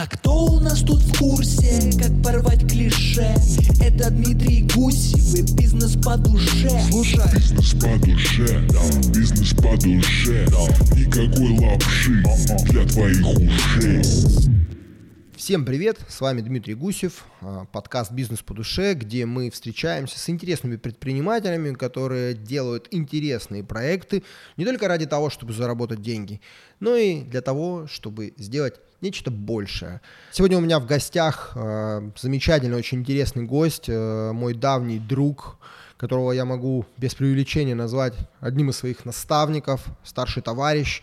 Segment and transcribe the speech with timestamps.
[0.00, 3.34] А кто у нас тут в курсе, как порвать клише?
[3.82, 10.46] Это Дмитрий Гусев и бизнес по душе Слушай, Бизнес по душе, да, бизнес по душе,
[10.50, 10.68] да.
[10.96, 12.22] Никакой лапши
[12.70, 14.04] для твоих ушей.
[15.36, 20.28] Всем привет, с вами Дмитрий Гусев, а, подкаст «Бизнес по душе», где мы встречаемся с
[20.30, 24.22] интересными предпринимателями, которые делают интересные проекты
[24.56, 26.40] не только ради того, чтобы заработать деньги,
[26.78, 30.00] но и для того, чтобы сделать нечто большее.
[30.32, 35.56] Сегодня у меня в гостях э, замечательный, очень интересный гость, э, мой давний друг,
[35.96, 41.02] которого я могу без преувеличения назвать одним из своих наставников, старший товарищ,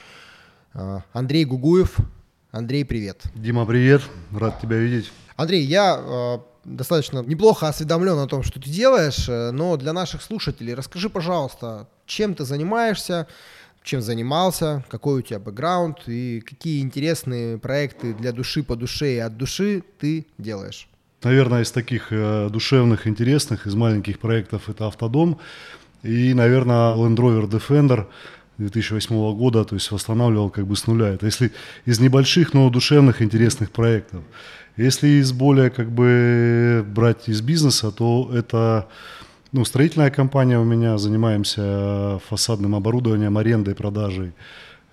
[0.74, 1.98] э, Андрей Гугуев.
[2.52, 3.22] Андрей, привет.
[3.36, 4.02] Дима, привет,
[4.32, 5.12] рад тебя видеть.
[5.36, 10.22] Андрей, я э, достаточно неплохо осведомлен о том, что ты делаешь, э, но для наших
[10.22, 13.28] слушателей расскажи, пожалуйста, чем ты занимаешься,
[13.86, 19.20] чем занимался, какой у тебя бэкграунд и какие интересные проекты для души по душе и
[19.20, 20.90] от души ты делаешь.
[21.24, 25.40] Наверное, из таких э, душевных, интересных, из маленьких проектов это «Автодом»
[26.04, 28.08] и, наверное, Land Rover Defender
[28.58, 31.10] 2008 года, то есть восстанавливал как бы с нуля.
[31.10, 31.52] Это если
[31.86, 34.24] из небольших, но душевных, интересных проектов.
[34.78, 38.88] Если из более как бы брать из бизнеса, то это
[39.52, 44.34] ну, строительная компания у меня, занимаемся фасадным оборудованием, арендой, продажей.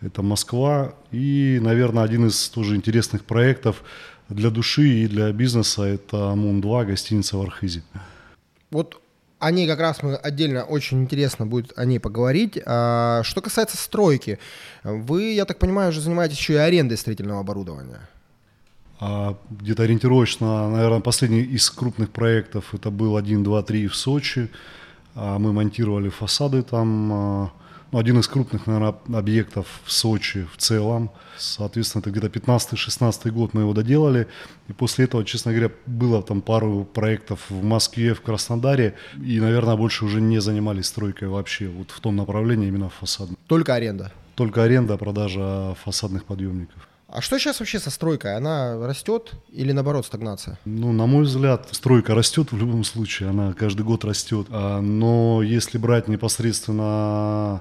[0.00, 0.94] Это Москва.
[1.10, 3.82] И, наверное, один из тоже интересных проектов
[4.28, 7.82] для души и для бизнеса– это МУН-2, гостиница в Архизе.
[8.70, 9.00] Вот
[9.38, 12.60] о ней как раз мы отдельно очень интересно будет о ней поговорить.
[12.64, 14.38] А, что касается стройки,
[14.84, 18.08] вы, я так понимаю, уже занимаетесь еще и арендой строительного оборудования.
[19.04, 24.48] А где-то ориентировочно, наверное, последний из крупных проектов это был 1, 2, 3 в Сочи.
[25.16, 27.12] А мы монтировали фасады там.
[27.12, 27.50] А,
[27.90, 31.10] ну, один из крупных, наверное, объектов в Сочи в целом.
[31.36, 34.28] Соответственно, это где-то 15-16 год мы его доделали.
[34.68, 38.94] И после этого, честно говоря, было там пару проектов в Москве, в Краснодаре.
[39.20, 41.66] И, наверное, больше уже не занимались стройкой вообще.
[41.66, 43.36] Вот в том направлении именно фасадном.
[43.48, 44.12] Только аренда?
[44.36, 46.88] Только аренда, продажа фасадных подъемников.
[47.12, 48.36] А что сейчас вообще со стройкой?
[48.36, 50.58] Она растет или наоборот стагнация?
[50.64, 54.46] Ну, на мой взгляд, стройка растет в любом случае, она каждый год растет.
[54.48, 57.60] А, но если брать непосредственно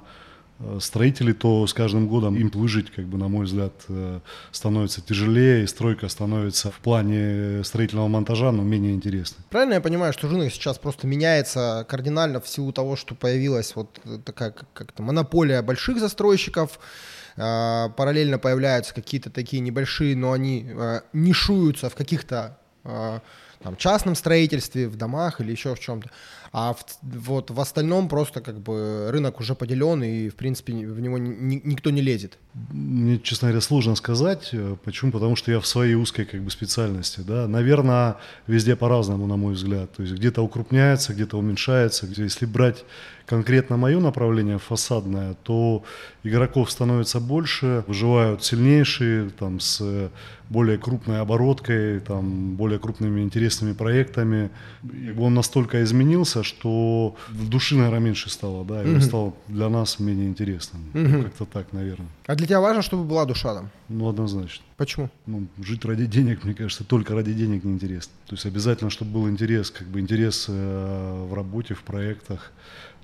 [0.60, 4.22] э, строителей, то с каждым годом им выжить, как бы, на мой взгляд, э,
[4.54, 9.44] становится тяжелее, и стройка становится в плане строительного монтажа, но менее интересной.
[9.50, 14.00] Правильно я понимаю, что рынок сейчас просто меняется кардинально в силу того, что появилась вот
[14.24, 16.80] такая как-то монополия больших застройщиков,
[17.36, 23.22] параллельно появляются какие-то такие небольшие, но они а, нишуются в каких-то а,
[23.64, 26.10] там, частном строительстве, в домах или еще в чем-то.
[26.54, 31.00] А в, вот в остальном просто как бы рынок уже поделен, и в принципе в
[31.00, 32.38] него ни, никто не лезет.
[32.54, 34.50] Мне, честно говоря, сложно сказать.
[34.52, 35.14] Э, почему?
[35.14, 37.22] Потому что я в своей узкой как бы специальности.
[37.22, 37.48] Да?
[37.48, 38.18] Наверное,
[38.48, 39.94] везде по-разному, на мой взгляд.
[39.94, 42.06] То есть где-то укрупняется, где-то уменьшается.
[42.06, 42.84] Если брать
[43.26, 45.84] конкретно мое направление фасадное, то
[46.24, 50.12] игроков становится больше, выживают сильнейшие, там, с
[50.50, 54.50] более крупной обороткой, там, более крупными интересными проектами.
[54.84, 59.70] И он настолько изменился, что в душе, наверное, меньше стало, да, и он стал для
[59.70, 60.82] нас менее интересным.
[60.94, 61.24] Mm-hmm.
[61.24, 62.08] Как-то так, наверное.
[62.28, 63.70] А для тебя важно, чтобы была душа там?
[63.90, 64.64] Ну, однозначно.
[64.78, 65.10] Почему?
[65.26, 68.14] Ну, жить ради денег, мне кажется, только ради денег неинтересно.
[68.28, 72.52] То есть обязательно, чтобы был интерес, как бы интерес э, в работе, в проектах.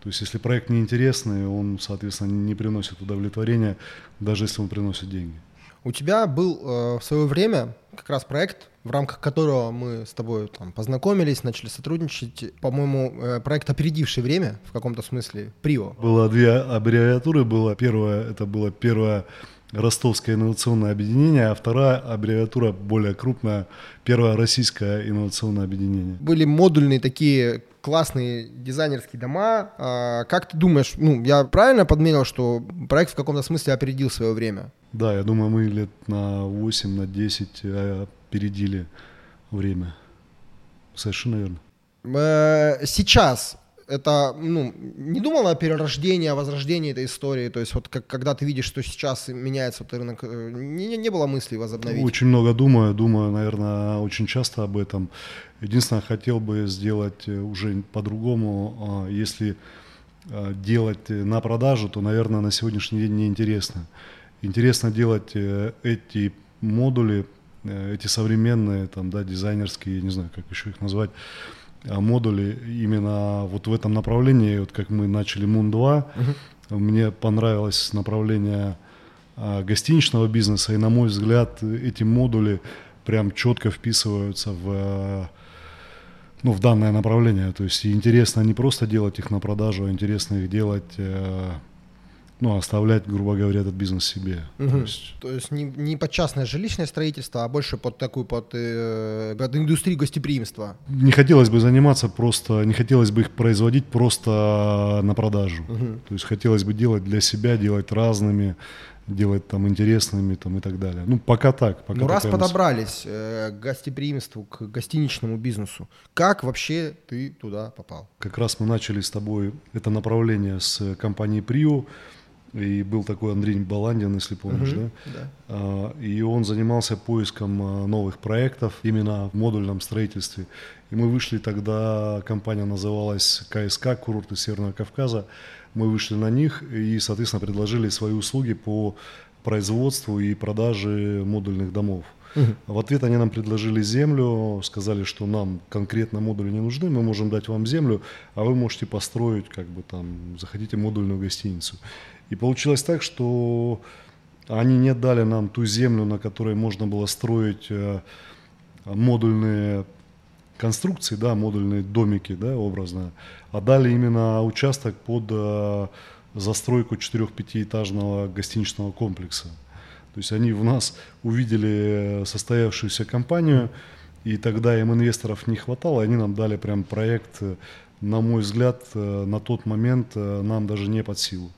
[0.02, 3.78] То есть если проект неинтересный, он, соответственно, не приносит удовлетворения,
[4.20, 5.36] даже если он приносит деньги.
[5.88, 10.12] У тебя был э, в свое время как раз проект, в рамках которого мы с
[10.12, 12.54] тобой там, познакомились, начали сотрудничать.
[12.60, 15.96] По-моему, э, проект «Опередивший время» в каком-то смысле, ПРИО.
[15.98, 17.46] Было две аббревиатуры.
[17.46, 19.24] Было первое, это было первое
[19.72, 23.66] Ростовское инновационное объединение, а вторая аббревиатура более крупная,
[24.04, 26.18] первое российское инновационное объединение.
[26.20, 29.72] Были модульные такие классные дизайнерские дома.
[29.78, 34.34] А, как ты думаешь, ну, я правильно подметил, что проект в каком-то смысле опередил свое
[34.34, 34.74] время?
[34.92, 38.88] Да, я думаю, мы лет на 8, на 10 э, опередили
[39.52, 39.96] время.
[40.96, 41.60] Совершенно верно.
[42.04, 43.56] Э, сейчас
[43.88, 47.50] это, ну, не думал о перерождении, о возрождении этой истории?
[47.50, 51.10] То есть вот как, когда ты видишь, что сейчас меняется вот рынок, э, не, не
[51.10, 52.04] было мысли возобновить?
[52.04, 55.10] Очень много думаю, думаю, наверное, очень часто об этом.
[55.62, 58.78] Единственное, хотел бы сделать э, уже по-другому.
[58.80, 59.56] А, если
[60.30, 63.88] а, делать на продажу, то, наверное, на сегодняшний день неинтересно.
[64.42, 67.26] Интересно делать э, эти модули,
[67.64, 71.10] эти современные, там, да, дизайнерские, я не знаю, как еще их назвать,
[71.90, 75.98] модули именно вот в этом направлении, вот как мы начали Мун 2,
[76.70, 76.80] угу.
[76.80, 78.78] мне понравилось направление
[79.36, 82.60] а, гостиничного бизнеса, и на мой взгляд эти модули
[83.06, 85.30] прям четко вписываются в
[86.44, 87.52] ну, в данное направление.
[87.52, 91.52] То есть интересно не просто делать их на продажу, а интересно их делать э,
[92.40, 94.44] ну, оставлять, грубо говоря, этот бизнес себе.
[94.60, 94.70] Угу.
[94.70, 98.50] То есть, То есть не, не под частное жилищное строительство, а больше под такую, под,
[98.54, 100.78] э, под индустрию гостеприимства.
[100.88, 105.64] Не хотелось бы заниматься просто, не хотелось бы их производить просто на продажу.
[105.64, 106.00] Угу.
[106.08, 108.56] То есть хотелось бы делать для себя, делать разными,
[109.08, 111.04] делать там интересными там и так далее.
[111.08, 111.86] Ну, пока так.
[111.86, 118.10] Пока ну, раз подобрались э, к гостеприимству, к гостиничному бизнесу, как вообще ты туда попал?
[118.20, 121.86] Как раз мы начали с тобой это направление с компанией Прио.
[122.54, 125.12] И был такой Андрей Баландин, если помнишь, угу, да?
[125.14, 125.30] да.
[125.50, 130.48] А, и он занимался поиском а, новых проектов именно в модульном строительстве.
[130.90, 135.26] И мы вышли тогда, компания называлась КСК, курорты Северного Кавказа.
[135.74, 138.96] Мы вышли на них и, соответственно, предложили свои услуги по
[139.44, 142.06] производству и продаже модульных домов.
[142.36, 142.74] Угу.
[142.74, 147.30] В ответ они нам предложили землю, сказали, что нам конкретно модули не нужны, мы можем
[147.30, 148.02] дать вам землю,
[148.36, 151.78] а вы можете построить, как бы там, захотите модульную гостиницу.
[152.30, 153.82] И получилось так, что
[154.48, 158.00] они не дали нам ту землю, на которой можно было строить э,
[158.86, 159.86] модульные
[160.58, 163.12] конструкции, да, модульные домики, да, образно,
[163.52, 165.88] а дали именно участок под э,
[166.34, 169.48] застройку 4-5-этажного гостиничного комплекса.
[170.14, 173.70] То есть они в нас увидели состоявшуюся компанию,
[174.24, 177.42] и тогда им инвесторов не хватало, они нам дали прям проект,
[178.02, 181.52] на мой взгляд, э, на тот момент нам даже не под силу.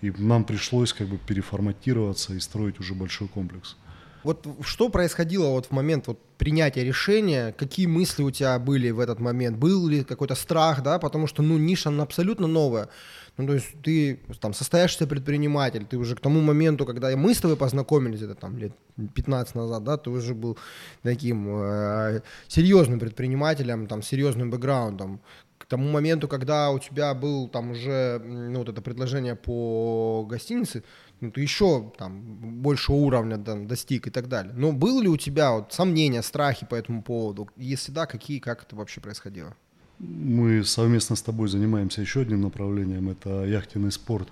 [0.00, 3.76] И нам пришлось как бы переформатироваться и строить уже большой комплекс.
[4.24, 7.52] Вот что происходило вот в момент вот принятия решения?
[7.52, 9.56] Какие мысли у тебя были в этот момент?
[9.56, 10.98] Был ли какой-то страх, да?
[10.98, 12.88] Потому что, ну, ниша она абсолютно новая.
[13.36, 17.38] Ну, то есть ты там состоящийся предприниматель, ты уже к тому моменту, когда мы с
[17.38, 18.72] тобой познакомились, это там лет
[19.14, 20.58] 15 назад, да, ты уже был
[21.02, 25.20] таким э, серьезным предпринимателем, там, серьезным бэкграундом
[25.68, 30.82] тому моменту, когда у тебя был там уже ну, вот это предложение по гостинице,
[31.20, 32.20] ну, ты еще там
[32.62, 34.52] больше уровня там, достиг и так далее.
[34.54, 37.48] Но было ли у тебя вот сомнения, страхи по этому поводу?
[37.56, 39.54] Если да, какие, как это вообще происходило?
[39.98, 44.28] Мы совместно с тобой занимаемся еще одним направлением, это яхтенный спорт.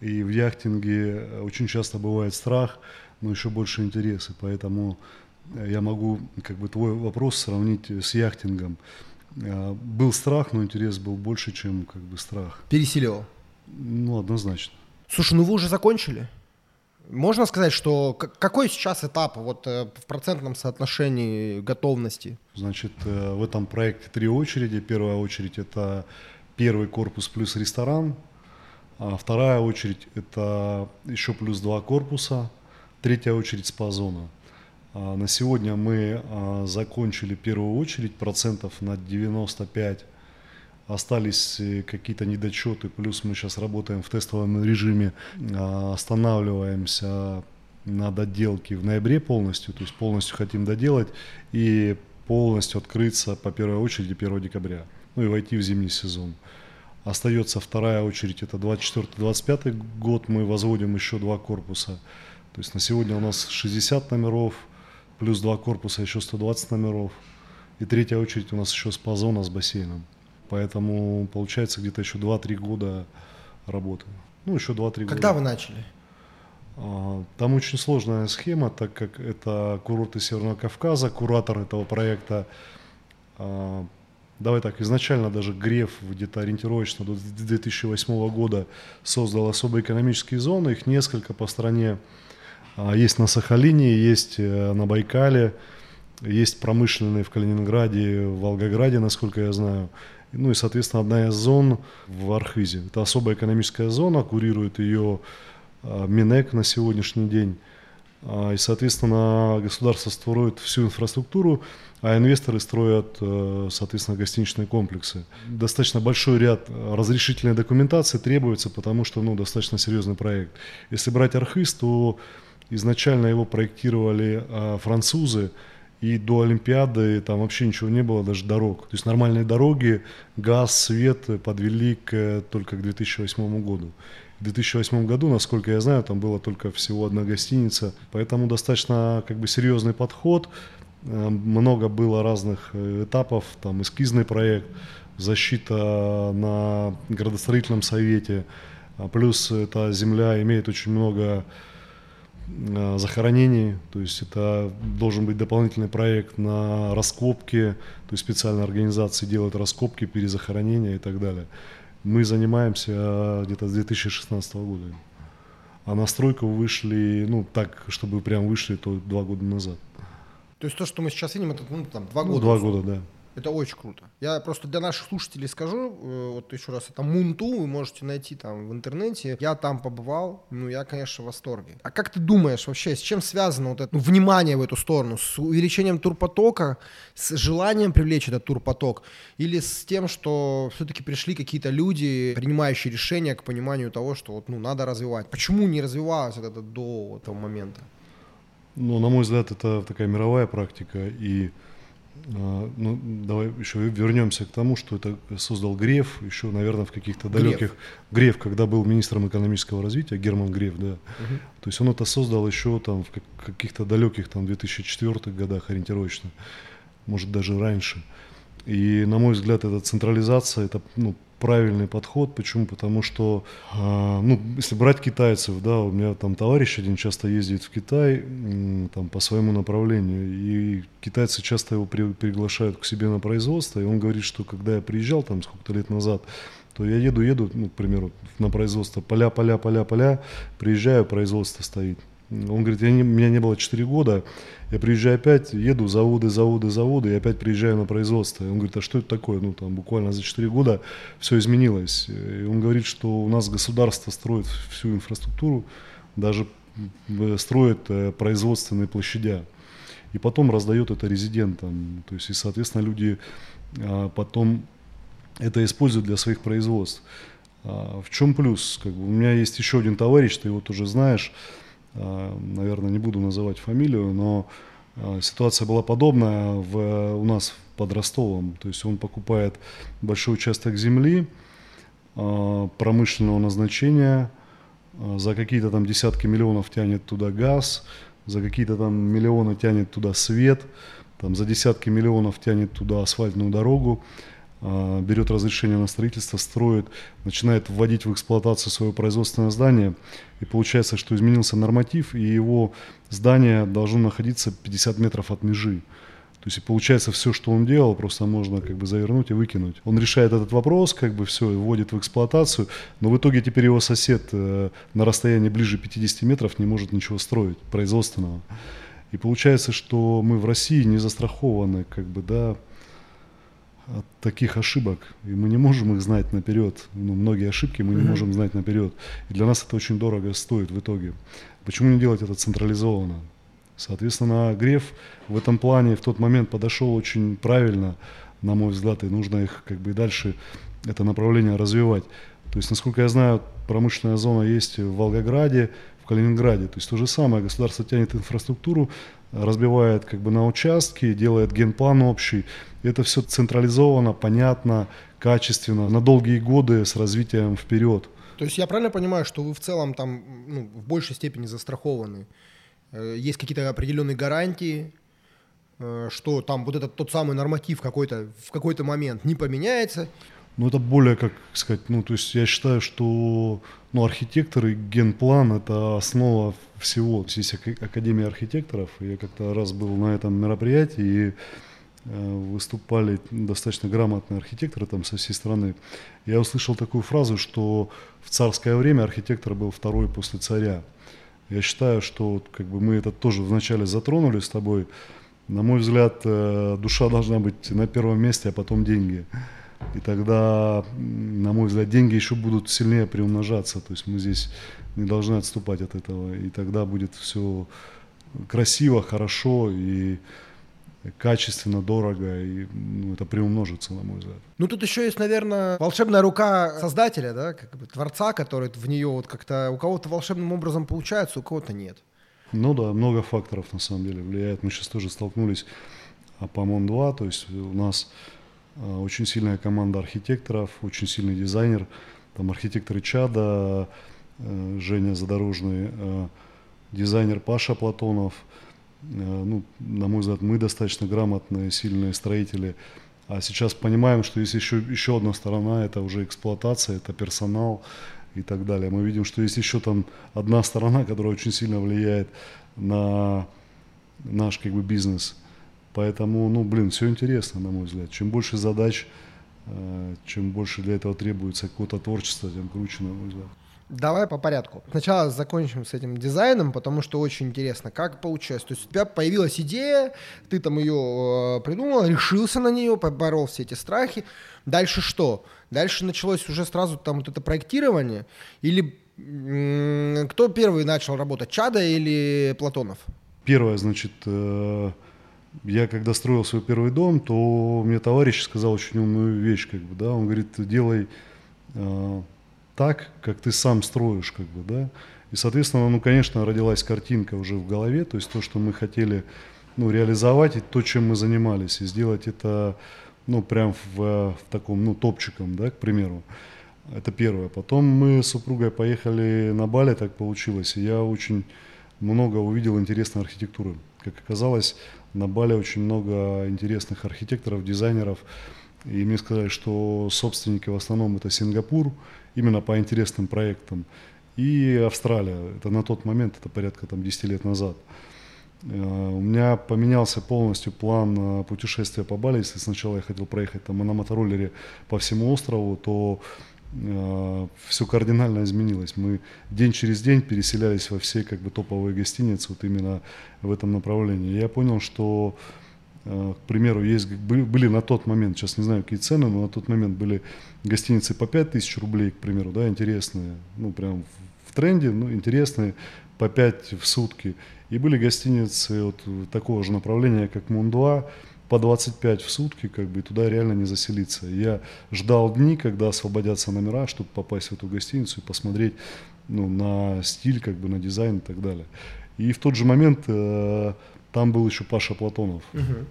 [0.00, 2.78] И в яхтинге очень часто бывает страх,
[3.20, 4.32] но еще больше интересы.
[4.40, 4.98] Поэтому
[5.54, 8.78] я могу как бы твой вопрос сравнить с яхтингом.
[9.42, 12.62] А, был страх, но интерес был больше, чем как бы страх.
[12.68, 13.24] Пересилил?
[13.66, 14.74] Ну, однозначно.
[15.08, 16.28] Слушай, ну вы уже закончили?
[17.08, 22.36] Можно сказать, что какой сейчас этап вот э, в процентном соотношении готовности?
[22.54, 24.80] Значит, э, в этом проекте три очереди.
[24.80, 26.04] Первая очередь это
[26.56, 28.16] первый корпус плюс ресторан,
[28.98, 32.50] а вторая очередь это еще плюс два корпуса,
[33.02, 34.28] третья очередь спа-зона.
[34.98, 40.06] А, на сегодня мы а, закончили первую очередь, процентов на 95
[40.86, 45.12] остались э, какие-то недочеты, плюс мы сейчас работаем в тестовом режиме,
[45.54, 47.42] а, останавливаемся
[47.84, 51.08] на доделке в ноябре полностью, то есть полностью хотим доделать
[51.52, 51.96] и
[52.26, 56.34] полностью открыться по первой очереди 1 декабря, ну и войти в зимний сезон.
[57.04, 61.98] Остается вторая очередь, это 24-25 год, мы возводим еще два корпуса.
[62.54, 64.54] То есть на сегодня у нас 60 номеров,
[65.18, 67.12] плюс два корпуса, еще 120 номеров.
[67.78, 70.04] И третья очередь у нас еще спа-зона с бассейном.
[70.48, 73.06] Поэтому получается где-то еще 2-3 года
[73.66, 74.06] работы.
[74.44, 75.06] Ну, еще 2-3 года.
[75.06, 75.84] Когда вы начали?
[76.76, 82.46] А, там очень сложная схема, так как это курорты Северного Кавказа, куратор этого проекта.
[83.38, 83.84] А,
[84.38, 88.66] давай так, изначально даже Греф где-то ориентировочно до 2008 года
[89.02, 91.98] создал особые экономические зоны, их несколько по стране.
[92.76, 95.54] А, есть на Сахалине, есть э, на Байкале,
[96.20, 99.88] есть промышленные в Калининграде, в Волгограде, насколько я знаю.
[100.32, 102.82] Ну и, соответственно, одна из зон в Архизе.
[102.86, 105.20] Это особая экономическая зона, курирует ее
[105.82, 107.56] а, Минэк на сегодняшний день.
[108.22, 111.62] А, и, соответственно, государство строит всю инфраструктуру,
[112.02, 115.24] а инвесторы строят, э, соответственно, гостиничные комплексы.
[115.48, 120.52] Достаточно большой ряд разрешительной документации требуется, потому что ну, достаточно серьезный проект.
[120.90, 122.18] Если брать Архиз, то
[122.70, 125.50] Изначально его проектировали а, французы,
[126.00, 128.82] и до Олимпиады там вообще ничего не было, даже дорог.
[128.82, 130.02] То есть нормальные дороги,
[130.36, 133.92] газ, свет подвели к, только к 2008 году.
[134.40, 139.38] В 2008 году, насколько я знаю, там была только всего одна гостиница, поэтому достаточно как
[139.38, 140.48] бы серьезный подход.
[141.04, 144.66] Э, много было разных э, этапов, там эскизный проект,
[145.16, 148.44] защита на градостроительном совете,
[148.98, 151.44] а плюс эта земля имеет очень много
[152.48, 157.74] э, захоронений, то есть это должен быть дополнительный проект на раскопки,
[158.08, 161.46] то есть специальные организации делают раскопки, перезахоронения и так далее.
[162.04, 164.84] Мы занимаемся э, где-то с 2016 года.
[165.84, 169.78] А на стройку вышли, ну так, чтобы прям вышли, то два года назад.
[170.58, 172.40] То есть то, что мы сейчас видим, это ну, там, два Ну, года.
[172.42, 172.80] два условно.
[172.82, 173.00] года, да.
[173.36, 174.10] Это очень круто.
[174.20, 178.34] Я просто для наших слушателей скажу, э, вот еще раз, это Мунту, вы можете найти
[178.34, 179.36] там в интернете.
[179.40, 181.76] Я там побывал, ну, я, конечно, в восторге.
[181.82, 185.18] А как ты думаешь вообще, с чем связано вот это ну, внимание в эту сторону?
[185.18, 186.78] С увеличением турпотока,
[187.14, 189.02] с желанием привлечь этот турпоток?
[189.36, 194.48] Или с тем, что все-таки пришли какие-то люди, принимающие решения к пониманию того, что вот,
[194.48, 195.28] ну, надо развивать?
[195.28, 197.82] Почему не развивалось это до этого момента?
[198.76, 200.98] Ну, на мой взгляд, это такая мировая практика.
[201.20, 201.50] И
[202.26, 207.42] ну, давай еще вернемся к тому, что это создал Греф, еще, наверное, в каких-то Греф.
[207.42, 207.76] далеких...
[208.10, 210.96] Греф, когда был министром экономического развития, Герман Греф, да.
[211.60, 216.30] То есть он это создал еще там в как- каких-то далеких там 2004 годах ориентировочно,
[217.06, 218.02] может даже раньше.
[218.66, 222.34] И, на мой взгляд, эта централизация, это ну, правильный подход.
[222.34, 222.66] Почему?
[222.66, 227.62] Потому что, а, ну, если брать китайцев, да, у меня там товарищ один часто ездит
[227.62, 233.08] в Китай м, там, по своему направлению, и китайцы часто его при- приглашают к себе
[233.08, 236.22] на производство, и он говорит, что когда я приезжал там сколько-то лет назад,
[236.74, 240.20] то я еду, еду, ну, к примеру, на производство, поля, поля, поля, поля,
[240.58, 241.98] приезжаю, производство стоит.
[242.30, 244.24] Он говорит, я не, меня не было 4 года,
[244.72, 248.44] я приезжаю опять, еду, заводы, заводы, заводы, и опять приезжаю на производство.
[248.44, 249.38] И он говорит, а что это такое?
[249.40, 250.80] Ну, там буквально за 4 года
[251.20, 252.08] все изменилось.
[252.08, 255.64] И он говорит, что у нас государство строит всю инфраструктуру,
[256.16, 256.46] даже
[257.08, 259.44] м, строит э, производственные площадя.
[260.12, 262.02] И потом раздает это резидентам.
[262.08, 263.18] То есть, и, соответственно, люди
[263.78, 264.62] а, потом
[265.38, 267.02] это используют для своих производств.
[267.64, 268.80] А, В чем плюс?
[268.82, 271.32] Как бы, у меня есть еще один товарищ, ты его тоже знаешь,
[271.96, 274.46] наверное, не буду называть фамилию, но
[274.96, 278.56] а, ситуация была подобная в, у нас под Ростовом.
[278.60, 279.58] То есть он покупает
[280.02, 281.26] большой участок земли
[282.14, 284.30] а, промышленного назначения,
[285.16, 287.84] за какие-то там десятки миллионов тянет туда газ,
[288.24, 290.62] за какие-то там миллионы тянет туда свет,
[291.18, 294.02] там за десятки миллионов тянет туда асфальтную дорогу,
[294.62, 296.86] берет разрешение на строительство, строит,
[297.24, 299.94] начинает вводить в эксплуатацию свое производственное здание,
[300.40, 302.72] и получается, что изменился норматив, и его
[303.10, 305.82] здание должно находиться 50 метров от межи.
[306.46, 309.82] То есть и получается все, что он делал, просто можно как бы завернуть и выкинуть.
[309.84, 312.68] Он решает этот вопрос, как бы все, вводит в эксплуатацию,
[313.00, 317.18] но в итоге теперь его сосед э, на расстоянии ближе 50 метров не может ничего
[317.18, 318.40] строить производственного.
[319.10, 322.54] И получается, что мы в России не застрахованы, как бы, да,
[323.86, 324.98] от таких ошибок.
[325.24, 326.88] И мы не можем их знать наперед.
[326.94, 328.92] Ну, многие ошибки мы не можем знать наперед.
[329.28, 331.12] И для нас это очень дорого стоит в итоге.
[331.64, 333.20] Почему не делать это централизованно?
[333.76, 334.92] Соответственно, Греф
[335.28, 337.96] в этом плане в тот момент подошел очень правильно,
[338.42, 340.34] на мой взгляд, и нужно их как бы и дальше
[340.84, 342.04] это направление развивать.
[342.50, 345.70] То есть, насколько я знаю, промышленная зона есть в Волгограде,
[346.02, 346.66] в Калининграде.
[346.68, 348.88] То есть то же самое, государство тянет инфраструктуру,
[349.32, 352.44] разбивает как бы на участки, делает генплан общий.
[352.82, 358.08] Это все централизовано, понятно, качественно, на долгие годы с развитием вперед.
[358.38, 362.26] То есть я правильно понимаю, что вы в целом там ну, в большей степени застрахованы?
[362.92, 364.92] Э, Есть какие-то определенные гарантии,
[365.78, 370.08] э, что там вот этот тот самый норматив какой-то в какой-то момент не поменяется.
[370.56, 373.60] Ну, это более, как сказать, ну, то есть я считаю, что,
[373.92, 377.26] ну, архитектор и генплан– это основа всего.
[377.28, 381.32] Есть ака- Академия архитекторов, я как-то раз был на этом мероприятии, и
[382.06, 385.74] э, выступали достаточно грамотные архитекторы там со всей страны.
[386.24, 387.90] Я услышал такую фразу, что
[388.22, 390.82] в царское время архитектор был второй после царя.
[391.50, 394.86] Я считаю, что как бы мы это тоже вначале затронули с тобой.
[395.48, 399.26] На мой взгляд, э, душа должна быть на первом месте, а потом деньги.
[399.94, 403.80] И тогда, на мой взгляд, деньги еще будут сильнее приумножаться.
[403.80, 404.50] То есть мы здесь
[404.96, 406.34] не должны отступать от этого.
[406.34, 407.66] И тогда будет все
[408.48, 410.18] красиво, хорошо и
[411.18, 412.42] качественно, дорого.
[412.42, 414.38] И ну, это приумножится, на мой взгляд.
[414.58, 419.08] Ну тут еще есть, наверное, волшебная рука создателя, да, как бы творца, который в нее
[419.08, 421.98] вот как-то у кого-то волшебным образом получается, у кого-то нет.
[422.52, 424.62] Ну да, много факторов на самом деле влияет.
[424.62, 425.66] Мы сейчас тоже столкнулись
[426.38, 428.10] а, по МОН-2, то есть у нас
[428.84, 431.86] очень сильная команда архитекторов, очень сильный дизайнер,
[432.36, 433.88] там архитекторы Чада,
[434.38, 436.28] э, Женя Задорожный, э,
[436.92, 438.34] дизайнер Паша Платонов.
[439.02, 442.74] Э, Ну, на мой взгляд, мы достаточно грамотные, сильные строители.
[443.28, 447.82] А сейчас понимаем, что есть еще, еще одна сторона, это уже эксплуатация, это персонал,
[448.36, 448.90] и так далее.
[448.90, 450.04] Мы видим, что есть еще там
[450.34, 452.28] одна сторона, которая очень сильно влияет
[452.76, 453.46] на
[454.24, 455.36] наш как бы бизнес.
[455.96, 458.10] Поэтому, ну, блин, все интересно, на мой взгляд.
[458.10, 459.06] Чем больше задач,
[459.66, 463.46] э, чем больше для этого требуется какого-то творчества, тем круче, на мой взгляд.
[463.88, 464.82] Давай по порядку.
[464.90, 468.64] Сначала закончим с этим дизайном, потому что очень интересно, как получилось.
[468.64, 470.12] То есть у тебя появилась идея,
[470.50, 474.24] ты там ее э, придумал, решился на нее, поборол все эти страхи.
[474.66, 475.46] Дальше что?
[475.70, 478.26] Дальше началось уже сразу там вот это проектирование?
[478.60, 482.98] Или м- кто первый начал работать, Чада или Платонов?
[483.44, 484.90] Первое, значит, э,
[485.64, 489.94] я когда строил свой первый дом, то мне товарищ сказал очень умную вещь, как бы,
[489.94, 491.08] да, он говорит, делай
[491.74, 492.22] э,
[492.74, 494.90] так, как ты сам строишь, как бы, да.
[495.32, 499.24] И, соответственно, ну, конечно, родилась картинка уже в голове, то есть то, что мы хотели,
[499.76, 502.76] ну, реализовать, и то, чем мы занимались, и сделать это,
[503.26, 506.22] ну, прям в, в таком, ну, топчиком, да, к примеру.
[506.94, 507.48] Это первое.
[507.48, 511.44] Потом мы с супругой поехали на Бали, так получилось, и я очень
[512.00, 513.74] много увидел интересной архитектуры.
[514.02, 514.76] Как оказалось,
[515.14, 518.18] на Бали очень много интересных архитекторов, дизайнеров,
[518.84, 521.92] и мне сказали, что собственники в основном это Сингапур,
[522.34, 523.84] именно по интересным проектам.
[524.36, 527.76] И Австралия, это на тот момент, это порядка там 10 лет назад.
[528.62, 532.38] Э, у меня поменялся полностью план путешествия по Бали.
[532.38, 534.52] Если сначала я хотел проехать там на мотороллере
[534.88, 538.96] по всему острову, то э, все кардинально изменилось.
[538.96, 539.20] Мы
[539.50, 543.00] день через день переселялись во все как бы топовые гостиницы вот именно
[543.42, 544.38] в этом направлении.
[544.38, 545.36] я понял, что
[546.06, 549.48] Э, к примеру, есть, были на тот момент, сейчас не знаю, какие цены, но на
[549.48, 550.22] тот момент были
[550.62, 554.04] гостиницы по 5000 рублей, к примеру, да, интересные, ну, прям
[554.46, 555.74] в тренде, ну, интересные,
[556.18, 557.34] по 5 в сутки.
[557.70, 561.04] И были гостиницы вот такого же направления, как Мун-2,
[561.48, 564.26] по 25 в сутки, как бы, и туда реально не заселиться.
[564.26, 564.60] Я
[564.90, 568.74] ждал дни, когда освободятся номера, чтобы попасть в эту гостиницу и посмотреть
[569.28, 571.66] ну, на стиль, как бы, на дизайн и так далее.
[572.18, 573.72] И в тот же момент э,
[574.12, 575.42] там был еще Паша Платонов.
[575.52, 575.86] Угу.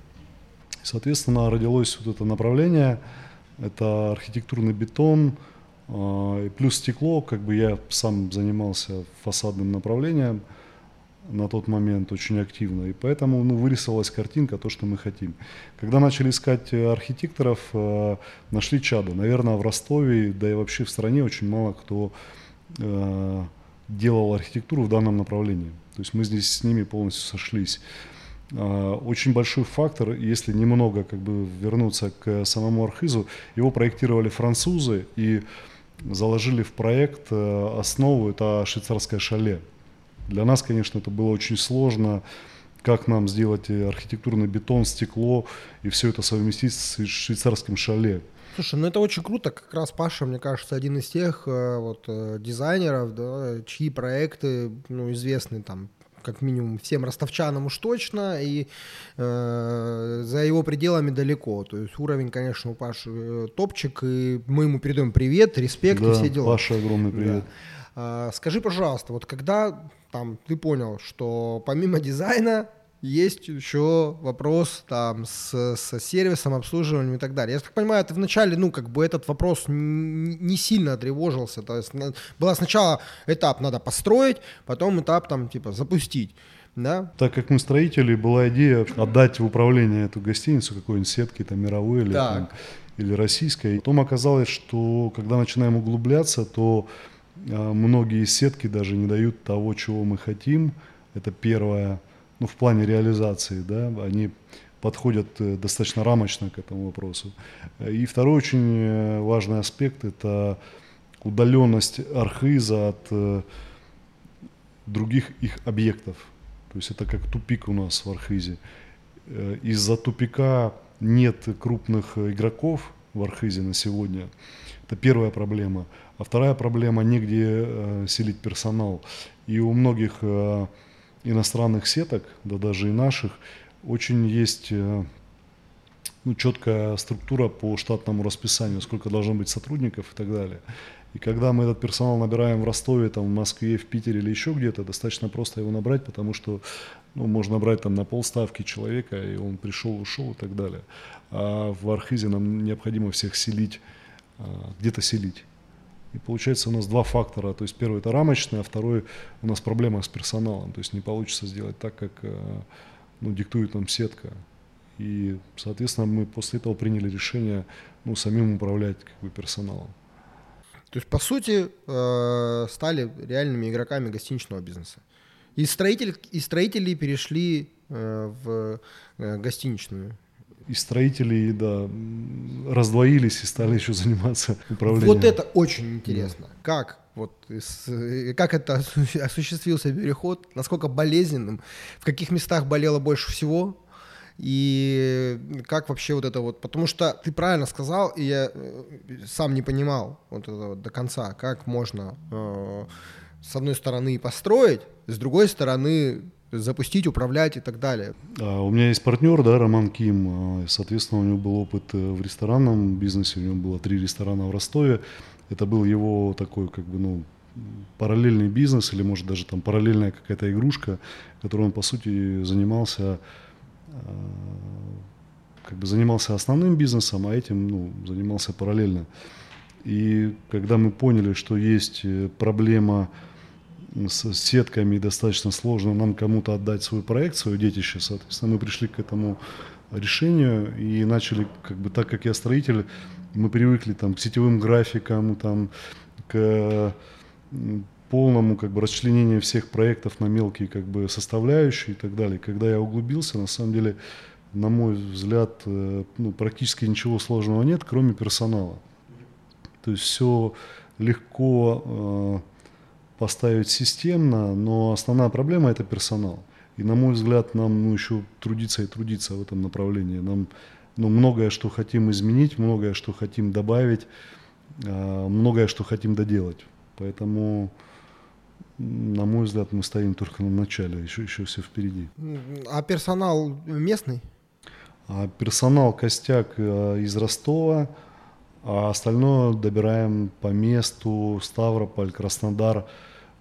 [0.83, 2.99] Соответственно, родилось вот это направление,
[3.57, 5.37] это архитектурный бетон,
[5.87, 10.41] э, плюс стекло, как бы я сам занимался фасадным направлением
[11.29, 15.33] на тот момент очень активно, и поэтому ну, вырисовалась картинка, то, что мы хотим.
[15.79, 18.17] Когда начали искать архитекторов, э,
[18.51, 19.13] нашли Чада.
[19.13, 22.11] Наверное, в Ростове, да и вообще в стране очень мало кто
[22.79, 23.43] э,
[23.87, 25.71] делал архитектуру в данном направлении.
[25.95, 27.81] То есть мы здесь с ними полностью сошлись.
[28.51, 35.41] Очень большой фактор, если немного как бы вернуться к самому Архизу, его проектировали французы и
[36.11, 39.61] заложили в проект э, основу, это швейцарское шале.
[40.27, 42.23] Для нас, конечно, это было очень сложно,
[42.81, 45.45] как нам сделать архитектурный бетон, стекло
[45.83, 48.21] и все это совместить с швейцарским шале.
[48.55, 49.51] Слушай, ну это очень круто.
[49.51, 54.71] Как раз Паша, мне кажется, один из тех э, вот э, дизайнеров, да, чьи проекты
[54.87, 55.89] ну, известны там
[56.21, 58.67] как минимум всем ростовчанам уж точно, и
[59.17, 61.63] э, за его пределами далеко.
[61.65, 66.11] То есть уровень, конечно, у Паши э, топчик, и мы ему передаем привет, респект да,
[66.11, 66.45] и все дела.
[66.45, 67.43] Паша, огромный привет.
[67.43, 67.51] Да.
[67.95, 72.69] Э, скажи, пожалуйста, вот когда там ты понял, что помимо дизайна
[73.01, 77.53] есть еще вопрос там с, с сервисом, обслуживанием и так далее.
[77.53, 81.61] Я так понимаю, ты вначале, ну, как бы этот вопрос не сильно тревожился.
[81.61, 81.91] То есть
[82.39, 86.35] было сначала этап надо построить, потом этап там типа запустить.
[86.75, 87.13] Да?
[87.17, 92.01] Так как мы строители, была идея отдать в управление эту гостиницу какой-нибудь сетки, там, мировой
[92.01, 92.49] или, там,
[92.97, 93.77] или российской.
[93.77, 96.87] Потом оказалось, что когда начинаем углубляться, то
[97.45, 100.73] многие сетки даже не дают того, чего мы хотим.
[101.13, 101.99] Это первое
[102.39, 104.31] ну, в плане реализации, да, они
[104.81, 107.33] подходят э, достаточно рамочно к этому вопросу.
[107.79, 110.59] И второй очень э, важный аспект– это
[111.23, 113.41] удаленность архиза от э,
[114.85, 116.15] других их объектов.
[116.71, 118.57] То есть это как тупик у нас в архизе.
[119.63, 124.27] Из-за тупика нет крупных игроков в архизе на сегодня.
[124.85, 125.85] Это первая проблема.
[126.17, 129.01] А вторая проблема– негде селить персонал.
[129.47, 130.23] И у многих
[131.25, 133.31] иностранных сеток, да даже и наших,
[133.83, 135.03] очень есть э,
[136.23, 140.59] ну, четкая структура по штатному расписанию, сколько должно быть сотрудников и так далее.
[141.13, 144.51] И когда мы этот персонал набираем в Ростове, там, в Москве, в Питере или еще
[144.51, 146.61] где-то, достаточно просто его набрать, потому что
[147.13, 150.81] ну, можно брать там на полставки человека, и он пришел, ушел и так далее.
[151.31, 153.79] А в Архизе нам необходимо всех селить,
[154.79, 155.45] где-то селить.
[156.15, 157.53] И получается у нас два фактора.
[157.53, 159.03] То есть первый это рамочный, а второй
[159.41, 160.71] у нас проблема с персоналом.
[160.71, 162.61] То есть не получится сделать так, как э,
[163.19, 164.31] ну, диктует нам сетка.
[164.97, 167.65] И, соответственно, мы после этого приняли решение
[168.05, 169.89] ну, самим управлять как бы, персоналом.
[170.89, 174.99] То есть, по сути, э, стали реальными игроками гостиничного бизнеса.
[175.57, 178.79] И, строитель, и строители перешли э, в
[179.17, 180.17] э, гостиничную.
[180.67, 181.87] И строители, да,
[182.73, 185.07] раздвоились и стали еще заниматься управлением.
[185.15, 186.47] Вот это очень интересно.
[186.63, 191.61] Как вот из- э, как это осу- осуществился переход, насколько болезненным,
[191.99, 193.77] в каких местах болело больше всего,
[194.37, 198.83] и как вообще вот это вот, потому что ты правильно сказал, и я э,
[199.27, 202.85] сам не понимал вот это вот до конца, как можно э,
[203.41, 208.13] с одной стороны построить, с другой стороны запустить, управлять и так далее.
[208.39, 210.63] У меня есть партнер, да, Роман Ким.
[210.63, 213.39] и, Соответственно, у него был опыт э, в ресторанном бизнесе.
[213.39, 215.01] У него было три ресторана в Ростове.
[215.49, 217.23] Это был его такой, как бы, ну,
[217.97, 220.99] параллельный бизнес или, может, даже там параллельная какая-то игрушка,
[221.41, 223.19] которой он, по сути, занимался
[223.91, 223.99] а,
[225.63, 229.05] как бы занимался основным бизнесом, а этим ну, занимался параллельно.
[229.83, 233.09] И когда мы поняли, что есть э, проблема
[233.95, 238.87] с сетками, и достаточно сложно нам кому-то отдать свой проект, свое детище, соответственно, мы пришли
[238.87, 239.39] к этому
[239.91, 242.85] решению и начали, как бы так как я строитель,
[243.33, 245.69] мы привыкли там к сетевым графикам, там,
[246.27, 246.93] к
[248.09, 252.39] полному как бы расчленению всех проектов на мелкие как бы составляющие и так далее.
[252.39, 253.95] Когда я углубился, на самом деле,
[254.53, 258.77] на мой взгляд, э, ну, практически ничего сложного нет, кроме персонала.
[259.83, 260.53] То есть все
[260.97, 262.54] легко э,
[263.17, 266.39] поставить системно, но основная проблема это персонал.
[266.77, 270.19] И на мой взгляд, нам ну, еще трудиться и трудиться в этом направлении.
[270.19, 270.47] Нам
[270.97, 274.07] ну, многое, что хотим изменить, многое, что хотим добавить,
[274.83, 276.65] э, многое, что хотим доделать.
[276.97, 277.71] Поэтому,
[278.77, 282.09] на мой взгляд, мы стоим только на начале, еще, еще все впереди.
[282.71, 284.21] А персонал местный?
[285.07, 287.89] А персонал костяк э, из Ростова,
[288.65, 292.87] а остальное добираем по месту Ставрополь, Краснодар.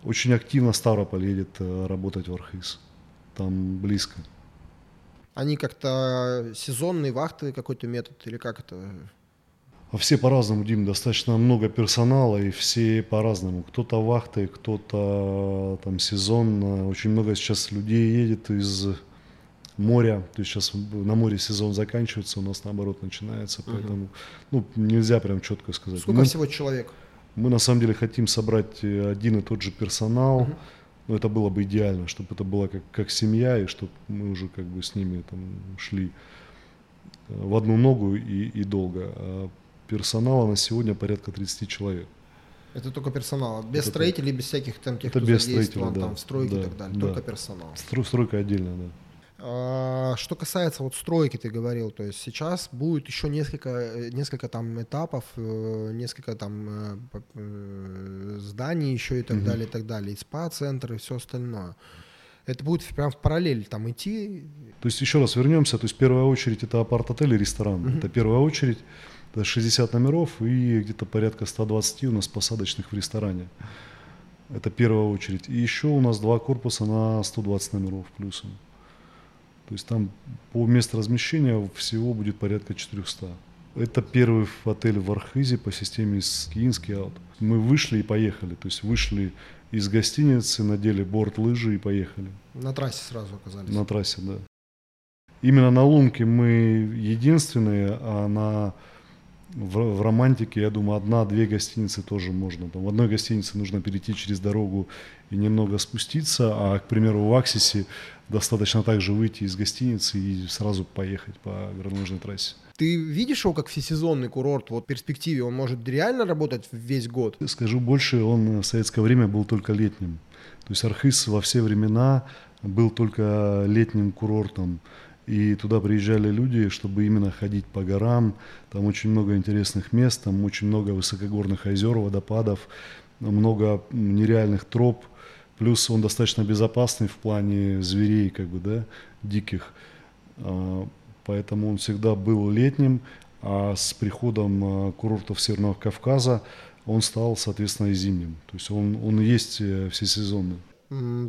[0.04, 2.78] Очень активно Ставрополь едет э, работать в Архыз.
[3.34, 4.20] Там близко.
[5.32, 8.76] Они как-то сезонные вахты какой-то метод или как это?
[9.90, 13.62] А все по-разному, Дим, достаточно много персонала, и все по-разному.
[13.62, 16.87] Кто-то вахты, кто-то там сезонно.
[16.87, 18.88] Очень много сейчас людей едет из
[19.76, 20.26] моря.
[20.34, 23.62] То есть сейчас на море сезон заканчивается, у нас наоборот начинается.
[23.66, 24.08] Поэтому
[24.50, 26.00] ну, нельзя прям четко сказать.
[26.00, 26.92] Сколько Мы- всего человек?
[27.37, 30.46] Мы на самом деле хотим собрать э, один и тот же персонал.
[31.06, 34.48] Но это было бы идеально, чтобы это было как, как семья, и чтобы мы уже
[34.48, 35.38] как бы с ними там
[35.76, 36.10] шли
[37.28, 39.12] э, в одну ногу и, и долго.
[39.16, 39.48] А
[39.88, 42.06] персонала на сегодня порядка 30 человек.
[42.72, 43.62] Это только персонал.
[43.62, 46.00] Без Это строителей, без всяких там тех, это кто без строителей, да.
[46.00, 46.98] там в стройке и Да, так далее.
[46.98, 47.06] да.
[47.08, 47.72] Только персонал.
[47.76, 48.84] Стро- Стройка отдельно, да.
[49.46, 54.48] А, Что касается вот стройки, ты говорил, то есть сейчас будет еще несколько, э, несколько
[54.48, 59.44] там этапов, э, несколько там э, зданий еще и так Мгм.
[59.46, 61.76] далее, и так далее, и спа-центр и все остальное.
[62.46, 64.44] Это будет прям в параллель там идти.
[64.80, 67.80] То есть еще раз вернемся, то есть первая очередь это апарт-отель и ресторан.
[67.83, 67.98] Мгм.
[67.98, 68.78] Это первая очередь,
[69.35, 73.48] это 60 номеров и где-то порядка 120 у нас посадочных в ресторане.
[74.48, 75.48] Это первая очередь.
[75.50, 78.50] И еще у нас два корпуса на 120 номеров плюсом.
[79.68, 80.11] То есть там
[80.53, 83.29] по месту размещения всего будет порядка 400.
[83.77, 87.14] Это первый отель в Архизе по системе скиинский аут.
[87.40, 88.55] Мы вышли и поехали.
[88.55, 89.33] То есть вышли
[89.72, 92.29] из гостиницы, надели борт лыжи и поехали.
[92.55, 93.74] На трассе сразу оказались.
[93.74, 94.35] На трассе, да.
[95.42, 96.46] Именно на Лунке мы
[96.94, 98.74] единственные, а на
[99.55, 102.68] в, в романтике, я думаю, одна-две гостиницы тоже можно.
[102.68, 104.88] Там в одной гостинице нужно перейти через дорогу
[105.31, 107.87] и немного спуститься, а, к примеру, в Аксисе
[108.28, 112.54] достаточно также выйти из гостиницы и сразу поехать по горнолыжной трассе.
[112.76, 114.70] Ты видишь его как всесезонный курорт?
[114.70, 117.37] Вот в перспективе он может реально работать весь год?
[117.46, 120.18] Скажу больше, он в советское время был только летним.
[120.64, 122.24] То есть Архыз во все времена
[122.62, 124.80] был только летним курортом.
[125.26, 128.34] И туда приезжали люди, чтобы именно ходить по горам.
[128.70, 132.68] Там очень много интересных мест, там очень много высокогорных озер, водопадов,
[133.20, 135.04] много нереальных троп.
[135.58, 138.84] Плюс он достаточно безопасный в плане зверей, как бы, да,
[139.22, 139.72] диких.
[140.38, 140.86] А,
[141.24, 143.00] Поэтому он всегда был летним,
[143.42, 146.42] а с приходом а, курортов Северного Кавказа
[146.86, 148.36] он стал, соответственно, и зимним.
[148.46, 150.58] То есть он, он есть э, всесезонный.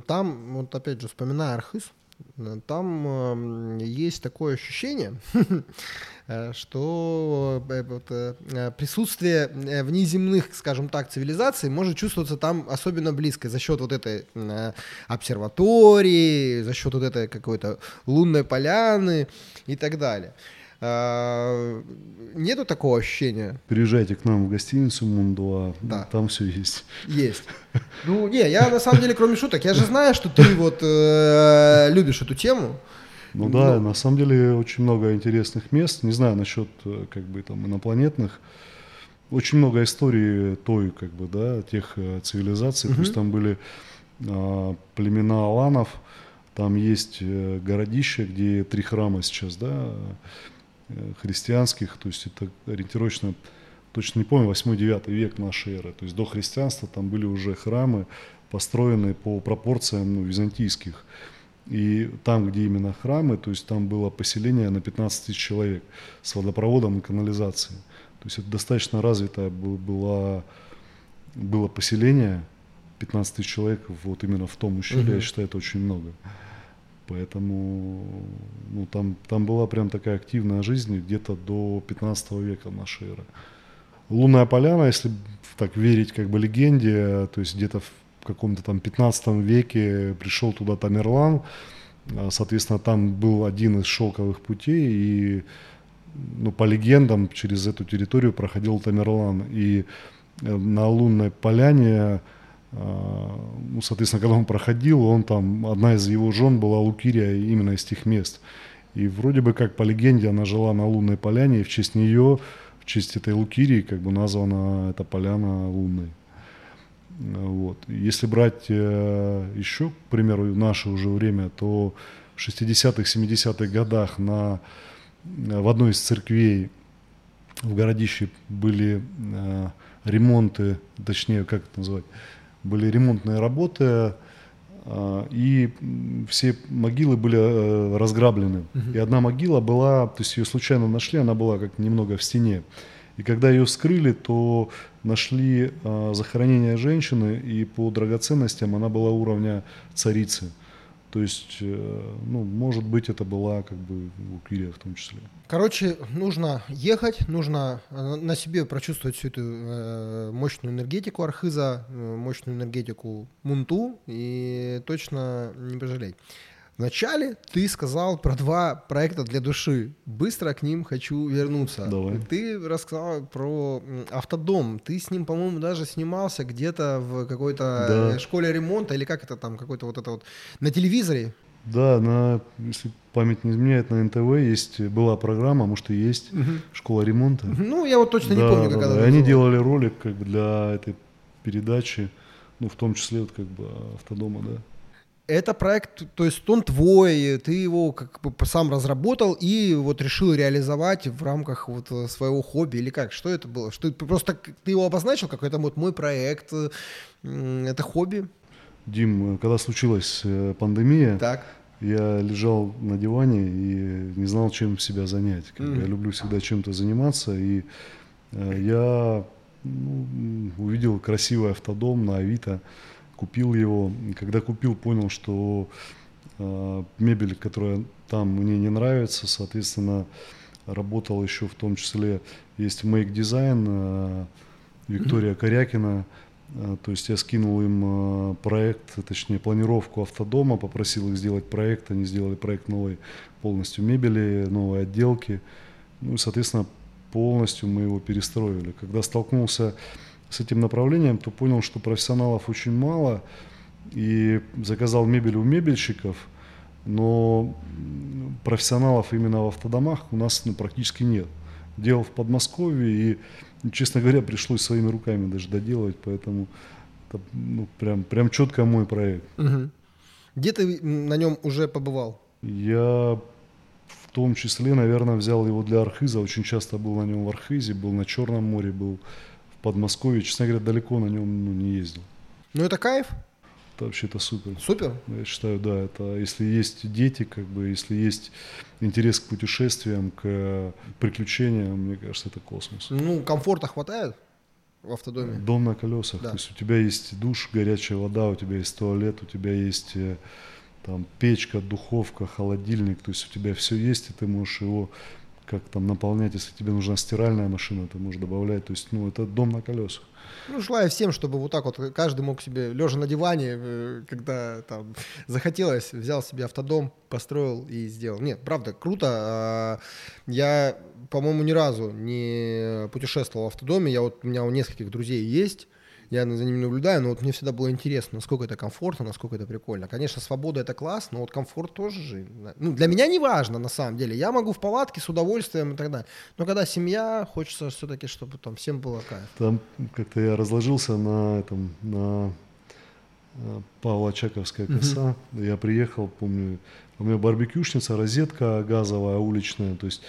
[0.05, 1.83] Там, вот опять же, вспоминая Архыз,
[2.67, 5.15] там есть такое ощущение,
[6.28, 9.47] э, что э, э, присутствие
[9.84, 14.25] внеземных, скажем так, цивилизаций может чувствоваться там особенно близко за счет вот этой
[15.08, 19.28] обсерватории, за счет вот этой какой-то лунной поляны
[19.65, 20.34] и так далее.
[20.81, 21.81] А,
[22.35, 23.59] Нету такого ощущения?
[23.67, 26.07] Приезжайте к нам в гостиницу Мундуа, Да.
[26.11, 26.85] там все есть.
[27.07, 27.43] Есть.
[28.05, 31.89] Ну, не, я на самом деле, кроме шуток, я же знаю, что ты вот э,
[31.91, 32.77] любишь эту тему.
[33.33, 36.03] Ну да, на самом деле очень много интересных мест.
[36.03, 38.39] Не знаю насчет э, как бы там инопланетных.
[39.31, 42.93] Очень много историй той, как бы, да, тех э, цивилизаций.
[42.93, 43.57] То есть там были
[44.27, 45.89] а, племена аланов,
[46.53, 49.95] там есть э, городище, где три храма сейчас, да, э,
[51.21, 53.34] христианских, то есть это ориентировочно,
[53.91, 55.93] точно не помню, 8-9 век нашей эры.
[55.93, 58.06] То есть до христианства там были уже храмы,
[58.52, 61.04] построенные по пропорциям ну, византийских.
[61.67, 65.84] И там, где именно храмы, то есть там было поселение на 15 тысяч человек
[66.21, 67.80] с водопроводом и канализацией.
[68.19, 70.43] То есть это достаточно развитое была,
[71.34, 72.43] было поселение,
[73.00, 76.12] 15 тысяч человек вот именно в том ущелье, я считаю, это очень много.
[77.08, 78.04] Поэтому
[78.72, 83.24] ну, там, там была прям такая активная жизнь где-то до 15 века нашей эры.
[84.10, 85.12] Лунная поляна, если
[85.58, 90.76] так верить как бы легенде, то есть где-то в каком-то там 15 веке пришел туда
[90.76, 91.41] Тамерлан,
[92.15, 95.44] а, соответственно, там был один из шелковых путей, и
[96.38, 99.46] ну, по легендам через эту территорию проходил Тамерлан.
[99.52, 99.86] И
[100.41, 102.22] э, на лунной поляне,
[102.77, 107.83] ну, соответственно, когда он проходил, он там, одна из его жен была Лукирия именно из
[107.83, 108.41] тех мест.
[108.95, 112.39] И вроде бы как по легенде она жила на лунной поляне, и в честь нее,
[112.79, 116.09] в честь этой Лукирии, как бы названа эта поляна лунной.
[117.19, 117.77] Вот.
[117.88, 121.93] Если брать э, еще, к примеру, наше уже время, то
[122.35, 124.59] в 60-х, 70-х годах на,
[125.23, 126.69] э, в одной из церквей
[127.61, 129.01] в городище были
[129.33, 129.69] э,
[130.03, 132.03] ремонты, точнее, как это назвать,
[132.65, 134.13] были ремонтные работы,
[134.86, 135.69] э, и
[136.28, 138.65] все могилы были э, разграблены.
[138.93, 142.63] И одна могила была, то есть ее случайно нашли, она была как немного в стене.
[143.17, 144.69] И когда ее вскрыли, то
[145.04, 150.51] нашли э, захоронение женщины, и по драгоценностям она была уровня царицы.
[151.15, 155.19] То есть, э, ну, может быть, это была как бы Лукирия в том числе.
[155.47, 162.58] Короче, нужно ехать, нужно э, на себе прочувствовать всю эту э, мощную энергетику Архиза, мощную
[162.58, 166.15] энергетику Мунту и точно не пожалеть.
[166.77, 169.93] Вначале ты сказал про два проекта для души.
[170.05, 171.88] Быстро к ним хочу вернуться.
[171.89, 172.19] Давай.
[172.19, 174.79] Ты рассказал про автодом.
[174.79, 178.15] Ты с ним, по-моему, даже снимался где-то в какой-то Да.
[178.15, 180.23] э, школе ремонта или как это там, какой-то вот это вот
[180.59, 181.33] на телевизоре.
[181.63, 186.29] Да, на, если память не изменяет, на НТВ есть, была программа, может и есть,
[186.73, 187.47] школа ремонта.
[187.47, 188.91] Ну, я вот точно не Да, помню, да, как да.
[188.91, 190.93] она И Они делали ролик как бы для этой
[191.41, 192.09] передачи,
[192.59, 194.57] ну, в том числе вот как бы автодома, да.
[195.27, 200.35] Это проект, то есть он твой, ты его как бы сам разработал и вот решил
[200.35, 203.11] реализовать в рамках вот э, своего хобби или как?
[203.11, 203.71] Что это было?
[203.71, 206.69] Что ты просто ты его обозначил как это вот мой проект, э,
[207.23, 208.27] это хобби?
[208.85, 210.21] Дим, э, когда случилась
[210.59, 211.43] пандемия, Так.
[211.81, 215.45] я лежал на диване и не знал, чем себя занять.
[215.57, 215.79] Мгм.
[215.79, 217.63] Я люблю всегда чем-то заниматься, и
[218.31, 219.25] я
[219.63, 222.61] ну, увидел красивый автодом на Авито,
[223.15, 223.91] купил его.
[224.15, 225.67] Когда купил, понял, что
[226.39, 230.06] э, мебель, которая там мне не нравится, соответственно,
[230.65, 232.21] работал еще в том числе,
[232.58, 234.25] есть Make Design, э,
[234.88, 236.06] Виктория Корякина,
[236.54, 241.91] Э, То есть я скинул им э, проект, точнее планировку автодома, попросил их сделать проект,
[241.91, 242.97] они сделали проект новой
[243.41, 245.41] полностью мебели, новой отделки.
[246.01, 246.65] Ну и, соответственно,
[247.12, 248.73] полностью мы его перестроили.
[248.80, 249.75] Когда столкнулся
[250.36, 253.24] с этим направлением, то понял, что профессионалов очень мало,
[253.91, 256.15] и заказал мебель у мебельщиков,
[256.86, 257.56] но
[258.43, 261.28] профессионалов именно в автодомах у нас ну, практически нет.
[261.78, 263.17] Делал в Подмосковье, и,
[263.63, 266.48] ну, честно говоря, пришлось своими руками даже доделывать, поэтому
[267.10, 269.26] это, ну, прям, прям четко мой проект.
[269.38, 269.71] Мгм.
[270.36, 272.19] Где ты на нем уже побывал?
[272.41, 273.19] Я
[273.88, 276.19] в том числе, наверное, взял его для Архиза.
[276.19, 279.00] Очень часто был на нем в Архизе, был на Черном море, был
[279.65, 280.21] Подмосковье.
[280.21, 282.04] Честно говоря, далеко на нем ну, не ездил.
[282.54, 283.08] Ну это кайф,
[283.75, 284.60] Это вообще-то супер.
[284.60, 284.93] супер.
[285.08, 288.32] Я считаю, да, это если есть дети, как бы, если есть
[288.80, 292.91] интерес к путешествиям, к приключениям, мне кажется, это космос.
[292.91, 294.15] Ну комфорта хватает
[294.84, 295.39] в автодоме.
[295.39, 296.21] Дом на колесах.
[296.21, 296.30] Да.
[296.30, 299.93] То есть у тебя есть душ, горячая вода, у тебя есть туалет, у тебя есть
[299.95, 300.17] э,
[300.84, 303.01] там печка, духовка, холодильник.
[303.01, 304.91] То есть у тебя все есть, и ты можешь его
[305.45, 308.65] как там наполнять, если тебе нужна стиральная машина, ты можешь добавлять.
[308.65, 310.03] То есть, ну, это дом на колесах.
[310.47, 314.62] Ну, желаю всем, чтобы вот так вот каждый мог себе, лежа на диване, э, когда
[314.63, 314.95] там
[315.27, 318.19] захотелось, взял себе автодом, построил и сделал.
[318.19, 319.08] Нет, правда, круто.
[319.10, 319.79] А,
[320.27, 320.77] Я,
[321.10, 323.91] по-моему, ни разу не путешествовал в автодоме.
[323.91, 325.67] Я вот, у меня у нескольких друзей есть,
[326.10, 329.46] я за ними наблюдаю, но вот мне всегда было интересно, насколько это комфортно, насколько это
[329.46, 329.88] прикольно.
[329.88, 332.28] Конечно, свобода это класс, но вот комфорт тоже же.
[332.58, 334.15] Ну, для меня не важно, на самом деле.
[334.15, 336.08] Я могу в палатке с удовольствием и так далее.
[336.38, 339.28] Но когда семья, хочется все-таки, чтобы там всем было кайф.
[339.38, 339.60] Там
[339.94, 342.32] как-то я разложился на этом, на
[343.36, 345.15] э, Павла Чаковская коса.
[345.34, 346.60] Я приехал, помню,
[347.00, 350.02] у меня барбекюшница, розетка газовая, уличная, то есть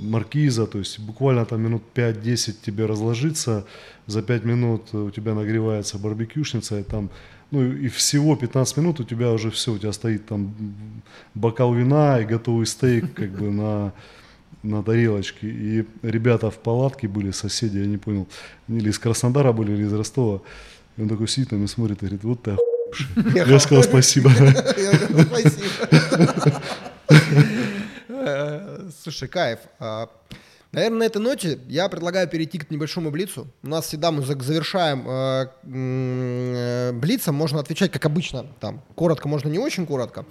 [0.00, 3.64] маркиза, то есть буквально там минут 5-10 тебе разложиться,
[4.06, 7.10] за 5 минут у тебя нагревается барбекюшница, и там,
[7.50, 10.54] ну и всего 15 минут у тебя уже все, у тебя стоит там
[11.34, 13.92] бокал вина и готовый стейк как бы на,
[14.62, 15.48] на тарелочке.
[15.48, 18.28] И ребята в палатке были, соседи, я не понял,
[18.68, 20.40] они или из Краснодара были, или из Ростова.
[20.96, 23.48] И он такой сидит там и смотрит и говорит, вот ты охуевший.
[23.48, 24.30] Я сказал спасибо.
[24.30, 24.52] Я
[25.08, 26.62] говорю, Спасибо.
[29.02, 29.60] Слушай, кайф.
[29.78, 30.08] А,
[30.70, 33.46] Наверное, на этой ноте я предлагаю перейти к небольшому блицу.
[33.62, 39.28] У нас всегда мы за- завершаем м, э, блицом, можно отвечать как обычно, там, коротко,
[39.28, 40.26] можно не очень коротко.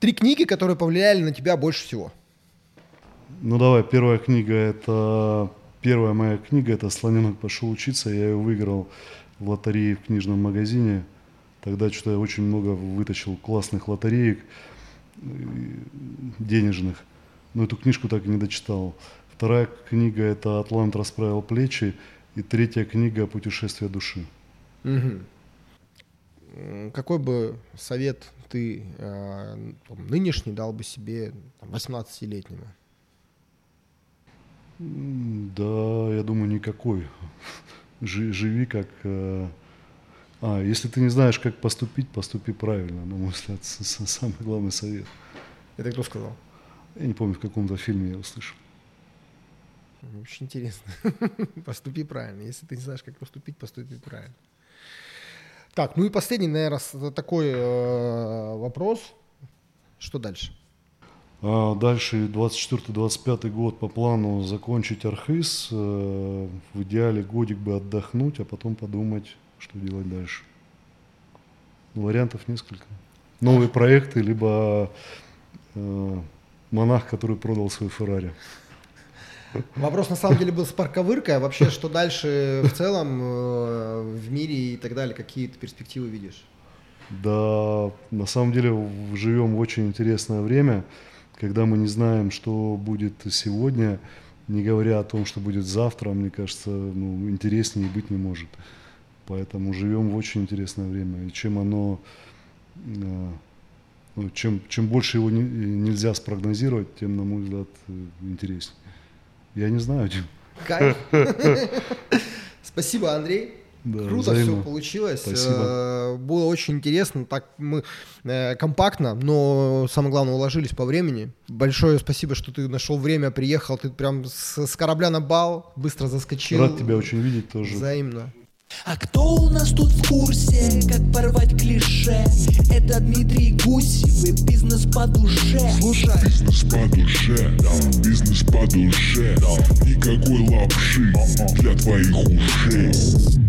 [0.00, 2.12] Три книги, которые повлияли на тебя больше всего.
[3.40, 5.50] Ну давай, первая книга это
[5.80, 8.10] первая моя книга это Слоненок пошел учиться.
[8.10, 8.86] Я ее выиграл
[9.38, 11.04] в лотерее в книжном магазине.
[11.62, 14.40] Тогда что-то я очень много вытащил классных лотереек
[16.38, 17.02] денежных.
[17.54, 18.94] Но эту книжку так и не дочитал.
[19.32, 21.94] Вторая книга это Атлант расправил плечи.
[22.34, 24.24] И третья книга Путешествие души.
[24.82, 25.24] М,
[26.92, 32.64] Какой бы совет ты э, там, нынешний дал бы себе там, 18-летнему?
[34.80, 37.06] М, Да, я думаю, никакой.
[38.00, 38.88] Жи- Живи как...
[39.04, 39.48] э,
[40.46, 43.06] А, если ты не знаешь, как поступить, поступи правильно.
[43.06, 45.06] На мой взгляд, самый главный совет.
[45.78, 46.36] Это кто сказал?
[46.96, 48.54] Я не помню, в каком-то фильме я услышал.
[50.20, 50.92] Очень интересно.
[51.64, 52.42] Поступи правильно.
[52.42, 54.34] Если ты не знаешь, как поступить, поступи правильно.
[55.74, 59.14] Так, ну и последний, наверное, такой э, вопрос.
[59.98, 60.52] Что дальше?
[61.40, 65.68] А дальше 24-25 год по плану закончить Архыз.
[65.72, 70.42] э, В идеале годик бы отдохнуть, а потом подумать, что делать дальше.
[71.94, 72.84] Ну, вариантов несколько.
[73.40, 74.90] Новые проекты, либо
[75.74, 76.18] э,
[76.70, 78.32] монах, который продал свой Феррари.
[79.76, 81.36] Вопрос на самом деле был с парковыркой.
[81.36, 85.14] А вообще, что дальше в целом э, в мире и так далее?
[85.14, 86.44] Какие ты перспективы видишь?
[87.10, 88.70] Да, на самом деле
[89.14, 90.84] живем в очень интересное время,
[91.38, 94.00] когда мы не знаем, что будет сегодня,
[94.48, 98.48] не говоря о том, что будет завтра, мне кажется, ну, интереснее быть не может.
[99.26, 101.26] Поэтому живем в очень интересное время.
[101.26, 102.00] И чем оно,
[102.76, 103.28] э,
[104.16, 107.68] ну, чем, чем больше его не- нельзя спрогнозировать, тем, на мой взгляд,
[108.20, 108.76] интереснее.
[109.54, 110.24] Я не знаю, Дим.
[110.66, 110.96] Кайф.
[112.62, 113.54] Спасибо, Андрей.
[113.84, 114.54] Да, Круто взаимно.
[114.56, 115.20] все получилось.
[115.20, 115.54] Спасибо.
[115.58, 117.26] Э, Было очень интересно.
[117.26, 117.82] Так мы
[118.24, 121.30] э, компактно, но самое главное уложились по времени.
[121.48, 123.76] Большое спасибо, что ты нашел время, приехал.
[123.76, 126.60] Ты прям с, с корабля на бал быстро заскочил.
[126.60, 127.74] Рад тебя очень видеть тоже.
[127.74, 128.32] Взаимно.
[128.86, 132.24] А кто у нас тут в курсе, как порвать клише?
[132.70, 139.36] Это Дмитрий Гусев и бизнес по душе Слушай, Бизнес по душе, да, бизнес по душе,
[139.40, 139.86] да.
[139.86, 141.12] Никакой лапши
[141.54, 143.43] для твоих ушей.